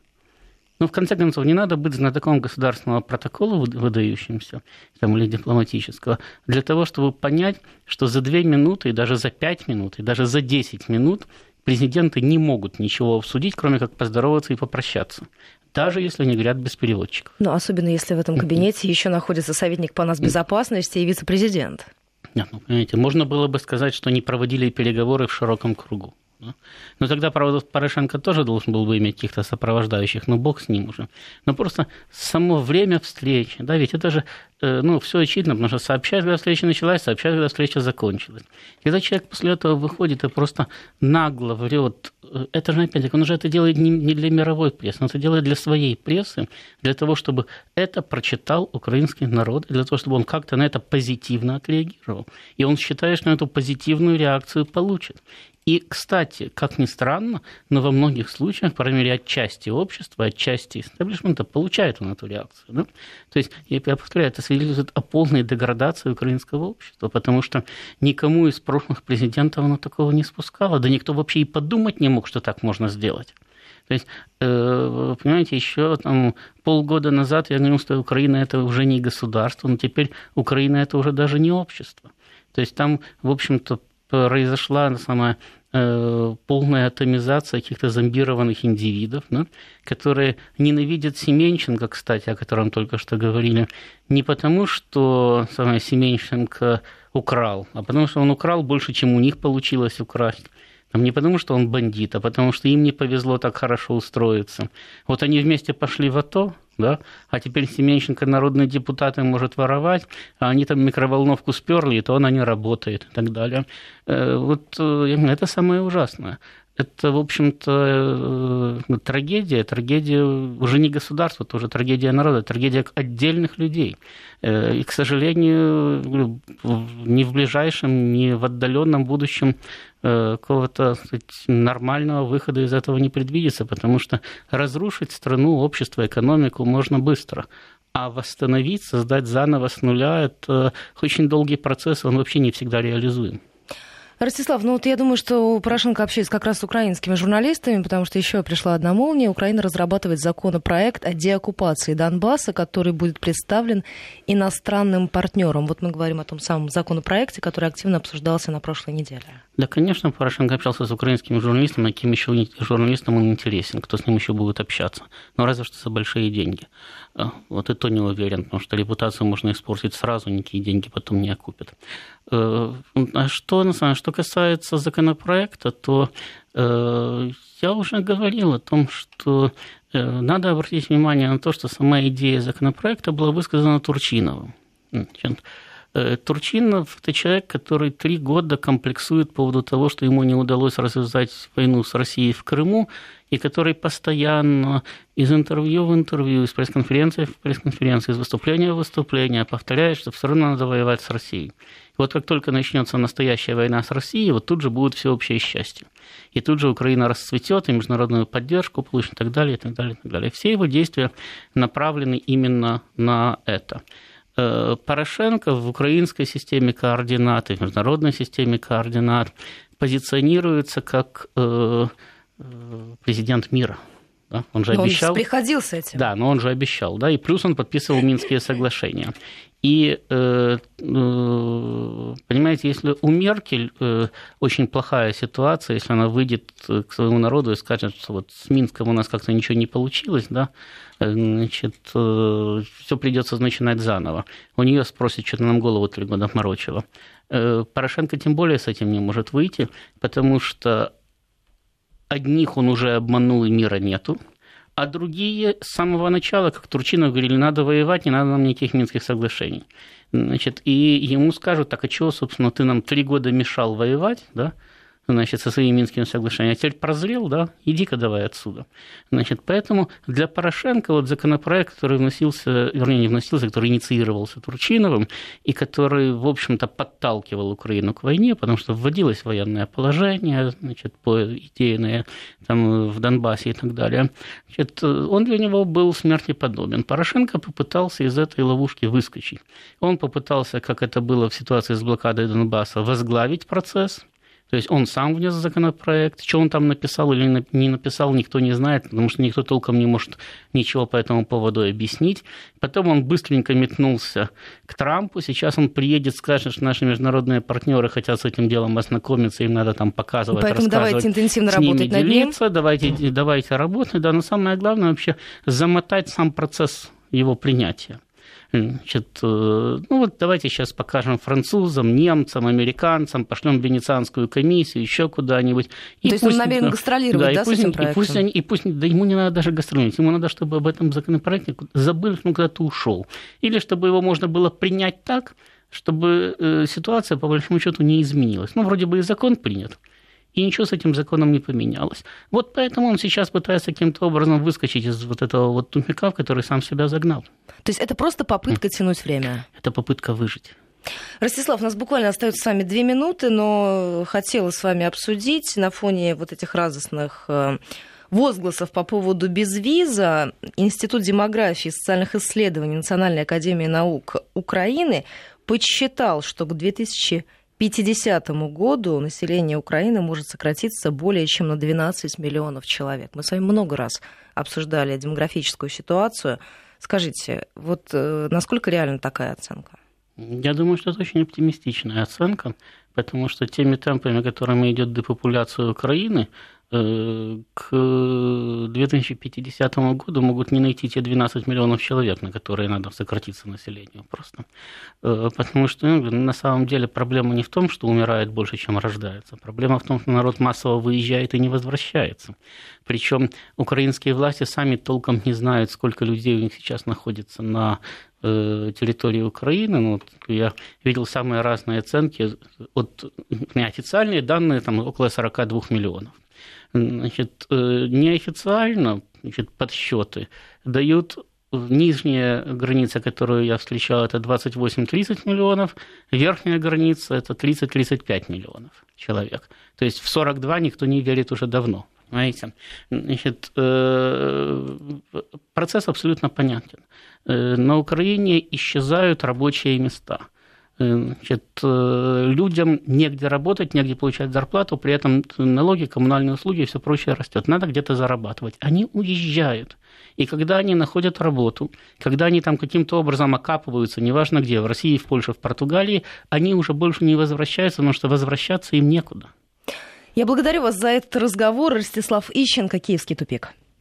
[0.79, 4.63] но в конце концов не надо быть знатоком государственного протокола выдающимся
[5.01, 9.69] там, или дипломатического для того, чтобы понять, что за две минуты, и даже за пять
[9.69, 11.27] минут, и даже за десять минут
[11.65, 15.27] президенты не могут ничего обсудить, кроме как поздороваться и попрощаться
[15.73, 17.33] даже если они говорят без переводчиков.
[17.39, 21.87] Ну, особенно если в этом кабинете еще находится советник по нас безопасности и вице-президент.
[22.35, 26.15] Нет, ну, понимаете, можно было бы сказать, что они проводили переговоры в широком кругу.
[26.41, 26.55] Да?
[26.99, 30.89] Но тогда, правда, Порошенко тоже должен был бы иметь каких-то сопровождающих, но бог с ним
[30.89, 31.09] уже.
[31.45, 34.25] Но просто само время встречи, да, ведь это же,
[34.63, 38.43] э, ну, все очевидно, потому что сообщать, когда встреча началась, сообщать, когда встреча закончилась.
[38.83, 40.67] Когда человек после этого выходит и просто
[41.01, 45.09] нагло врет, э, это же, опять-таки, он уже это делает не для мировой прессы, он
[45.09, 46.49] это делает для своей прессы,
[46.81, 51.57] для того, чтобы это прочитал украинский народ, для того, чтобы он как-то на это позитивно
[51.57, 52.27] отреагировал.
[52.57, 55.23] И он считает, что эту позитивную реакцию получит.
[55.71, 60.81] И, кстати, как ни странно, но во многих случаях, по крайней мере, отчасти общества, отчасти
[60.81, 62.75] истеблишмента получает он эту реакцию.
[62.75, 62.85] Да?
[63.31, 67.63] То есть, я повторяю, это свидетельствует о полной деградации украинского общества, потому что
[68.01, 72.27] никому из прошлых президентов оно такого не спускало, да никто вообще и подумать не мог,
[72.27, 73.33] что так можно сделать.
[73.87, 74.07] То есть,
[74.41, 79.77] э, понимаете, еще там полгода назад я говорил, что Украина это уже не государство, но
[79.77, 82.11] теперь Украина это уже даже не общество.
[82.53, 83.79] То есть там, в общем-то,
[84.11, 85.37] произошла самая
[85.73, 89.47] э, полная атомизация каких-то зомбированных индивидов, да,
[89.85, 93.69] которые ненавидят Семенченко, кстати, о котором только что говорили,
[94.09, 99.39] не потому, что самое Семенченко украл, а потому что он украл больше, чем у них
[99.39, 100.47] получилось украсть.
[100.93, 104.71] Там не потому, что он бандит, а потому что им не повезло так хорошо устроиться.
[105.07, 110.07] Вот они вместе пошли в АТО, да, а теперь Семенченко народный депутат и может воровать,
[110.39, 113.67] а они там микроволновку сперли, и то она не работает и так далее.
[114.07, 116.39] Э, вот э, это самое ужасное
[116.81, 123.59] это, в общем-то, э, трагедия, трагедия уже не государства, это уже трагедия народа, трагедия отдельных
[123.59, 123.97] людей.
[124.43, 126.41] И, к сожалению,
[127.05, 129.57] ни в ближайшем, ни в отдаленном будущем
[130.03, 136.99] какого-то сказать, нормального выхода из этого не предвидится, потому что разрушить страну, общество, экономику можно
[136.99, 137.47] быстро.
[137.93, 140.73] А восстановить, создать заново с нуля– это
[141.03, 143.41] очень долгий процесс, он вообще не всегда реализуем.
[144.21, 148.19] Ростислав, ну вот я думаю, что Порошенко общается как раз с украинскими журналистами, потому что
[148.19, 149.31] еще пришла одна молния.
[149.31, 153.83] Украина разрабатывает законопроект о деоккупации Донбасса, который будет представлен
[154.27, 155.67] иностранным партнерам.
[155.67, 159.25] Вот мы говорим о том самом законопроекте, который активно обсуждался на прошлой неделе.
[159.61, 164.07] Да, конечно, Порошенко общался с украинскими журналистами, а каким еще журналистам он интересен, кто с
[164.07, 165.05] ним еще будет общаться.
[165.37, 166.67] Но разве что за большие деньги.
[167.15, 171.21] А, вот и то не уверен, потому что репутацию можно испортить сразу, никакие деньги потом
[171.21, 171.75] не окупят.
[172.31, 172.73] Э,
[173.13, 176.09] а что, что касается законопроекта, то
[176.55, 177.31] э,
[177.61, 179.53] я уже говорил о том, что
[179.93, 184.55] э, надо обратить внимание на то, что сама идея законопроекта была высказана Турчиновым.
[185.93, 191.31] Турчинов– это человек, который три года комплексует по поводу того, что ему не удалось развязать
[191.57, 192.89] войну с Россией в Крыму,
[193.29, 194.83] и который постоянно
[195.17, 200.29] из интервью в интервью, из пресс-конференции в пресс-конференции, из выступления в выступление повторяет, что все
[200.29, 201.53] равно надо воевать с Россией.
[201.97, 205.87] Вот как только начнется настоящая война с Россией, вот тут же будет всеобщее счастье.
[206.33, 209.95] И тут же Украина расцветет, и международную поддержку получит, и так далее, и так далее,
[209.95, 210.31] и так далее.
[210.31, 211.11] Все его действия
[211.55, 213.83] направлены именно на это.
[214.37, 219.33] Э, Порошенко в украинской системе координат и в международной системе координат
[219.79, 221.87] позиционируется как э,
[222.39, 223.79] э, президент мира–
[224.31, 224.45] да?
[224.53, 225.11] Он же но обещал.
[225.11, 225.99] Он приходил с этим.
[225.99, 229.13] Да, но он же обещал, да, и плюс он подписывал Минские соглашения.
[229.63, 234.09] И, э, э, понимаете, если у Меркель э,
[234.39, 238.89] очень плохая ситуация, если она выйдет к своему народу и скажет, что вот с Минском
[238.89, 240.49] у нас как-то ничего не получилось, да,
[240.99, 244.25] значит, все придется начинать заново.
[244.57, 246.85] У нее спросят, что нам голову три года морочило.
[247.29, 249.69] Порошенко тем более с этим не может выйти,
[250.01, 250.95] потому что
[252.09, 254.19] одних он уже обманул и мира нету,
[254.81, 259.03] а другие с самого начала, как Турчинов говорили, надо воевать, не надо нам никаких Минских
[259.03, 259.65] соглашений.
[260.11, 264.55] Значит, и ему скажут, так а чего, собственно, ты нам три года мешал воевать, да,
[265.13, 268.67] значит, со своими Минскими соглашениями, а теперь прозрел, да, иди-ка давай отсюда.
[269.11, 275.09] Значит, поэтому для Порошенко вот законопроект, который вносился, вернее, не вносился, который инициировался Турчиновым,
[275.45, 281.23] и который, в общем-то, подталкивал Украину к войне, потому что вводилось военное положение, значит, по
[281.23, 282.05] идее
[282.47, 284.11] там, в Донбассе и так далее,
[284.47, 286.85] значит, он для него был смерти подобен.
[286.85, 289.41] Порошенко попытался из этой ловушки выскочить.
[289.81, 294.05] Он попытался, как это было в ситуации с блокадой Донбасса, возглавить процесс,
[294.51, 296.23] то есть он сам внес законопроект.
[296.23, 299.87] Что он там написал или не написал, никто не знает, потому что никто толком не
[299.87, 300.19] может
[300.53, 302.25] ничего по этому поводу объяснить.
[302.59, 304.31] Потом он быстренько метнулся
[304.67, 305.21] к Трампу.
[305.21, 309.73] Сейчас он приедет, скажет, что наши международные партнеры хотят с этим делом ознакомиться, им надо
[309.73, 312.53] там показывать, Поэтому давайте интенсивно работать над делиться, ним.
[312.53, 314.03] Давайте, давайте работать.
[314.03, 318.01] Да, но самое главное вообще замотать сам процесс его принятия.
[318.53, 319.27] Значит, э,
[319.89, 325.71] ну вот давайте сейчас покажем французам, немцам, американцам, пошлем венецианскую комиссию, еще куда-нибудь.
[326.03, 327.93] И То есть пусть, он намерен гастролировать, да, да пусть, с этим проектом?
[327.93, 330.67] И пусть, они, и пусть, да ему не надо даже гастролировать, ему надо, чтобы об
[330.67, 333.07] этом законопроекте забыли, что он куда-то ушел.
[333.41, 335.37] Или чтобы его можно было принять так,
[335.71, 338.57] чтобы э, ситуация, по большому счету, не изменилась.
[338.57, 339.79] Ну, вроде бы и закон принят,
[340.35, 342.05] и ничего с этим законом не поменялось.
[342.31, 346.43] Вот поэтому он сейчас пытается каким-то образом выскочить из вот этого вот тупика, в который
[346.43, 347.23] сам себя загнал.
[347.63, 348.71] То есть это просто попытка mm.
[348.71, 349.47] тянуть время?
[349.59, 350.55] Это попытка выжить.
[351.21, 355.71] Ростислав, у нас буквально остается с вами две минуты, но хотела с вами обсудить на
[355.71, 357.59] фоне вот этих радостных э,
[358.11, 365.05] возгласов по поводу безвиза Институт демографии и социальных исследований Национальной академии наук Украины
[365.47, 367.25] подсчитал, что к 2000
[367.61, 373.11] 50 году население Украины может сократиться более чем на 12 миллионов человек.
[373.15, 374.01] Мы с вами много раз
[374.35, 376.39] обсуждали демографическую ситуацию.
[376.79, 379.73] Скажите, вот э, насколько реальна такая оценка?
[380.17, 382.55] Я думаю, что это очень оптимистичная оценка,
[382.95, 386.29] потому что теми темпами, которыми идет депопуляция Украины,
[386.71, 394.05] к 2050 году могут не найти те 12 миллионов человек, на которые надо сократиться населению
[394.09, 394.45] просто.
[395.03, 398.79] Э, потому что ну, на самом деле проблема не в том, что умирает больше, чем
[398.79, 399.37] рождается.
[399.37, 402.37] Проблема в том, что народ массово выезжает и не возвращается.
[402.87, 407.81] Причем украинские власти сами толком не знают, сколько людей у них сейчас находится на
[408.23, 409.81] э, территории Украины.
[409.81, 410.53] Ну, я
[410.85, 412.37] видел самые разные оценки.
[412.75, 413.13] От
[413.57, 416.13] неофициальные данные там около 42 миллионов.
[416.73, 420.29] Значит, э, неофициально значит, подсчеты
[420.65, 421.19] дают
[421.53, 425.75] нижняя граница, которую я встречал, это 28-30 миллионов,
[426.13, 429.49] верхняя граница это 30-35 миллионов человек.
[429.77, 431.87] То есть в 42 никто не верит уже давно.
[432.09, 432.53] Понимаете?
[432.91, 434.79] Значит, э,
[435.55, 436.81] процесс абсолютно понятен.
[437.27, 440.21] Э, на Украине исчезают рабочие места–
[440.81, 446.81] Значит, э, людям негде работать, негде получать зарплату, при этом налоги, коммунальные услуги и все
[446.81, 447.49] прочее растет.
[447.49, 448.55] Надо где-то зарабатывать.
[448.61, 449.77] Они уезжают.
[450.17, 454.97] И когда они находят работу, когда они там каким-то образом окапываются, неважно где, в России,
[454.97, 459.27] в Польше, в Португалии, они уже больше не возвращаются, потому что возвращаться им некуда.
[460.15, 461.75] Я благодарю вас за этот разговор.
[461.75, 463.55] Ростислав Ищенко, Киевский тупик.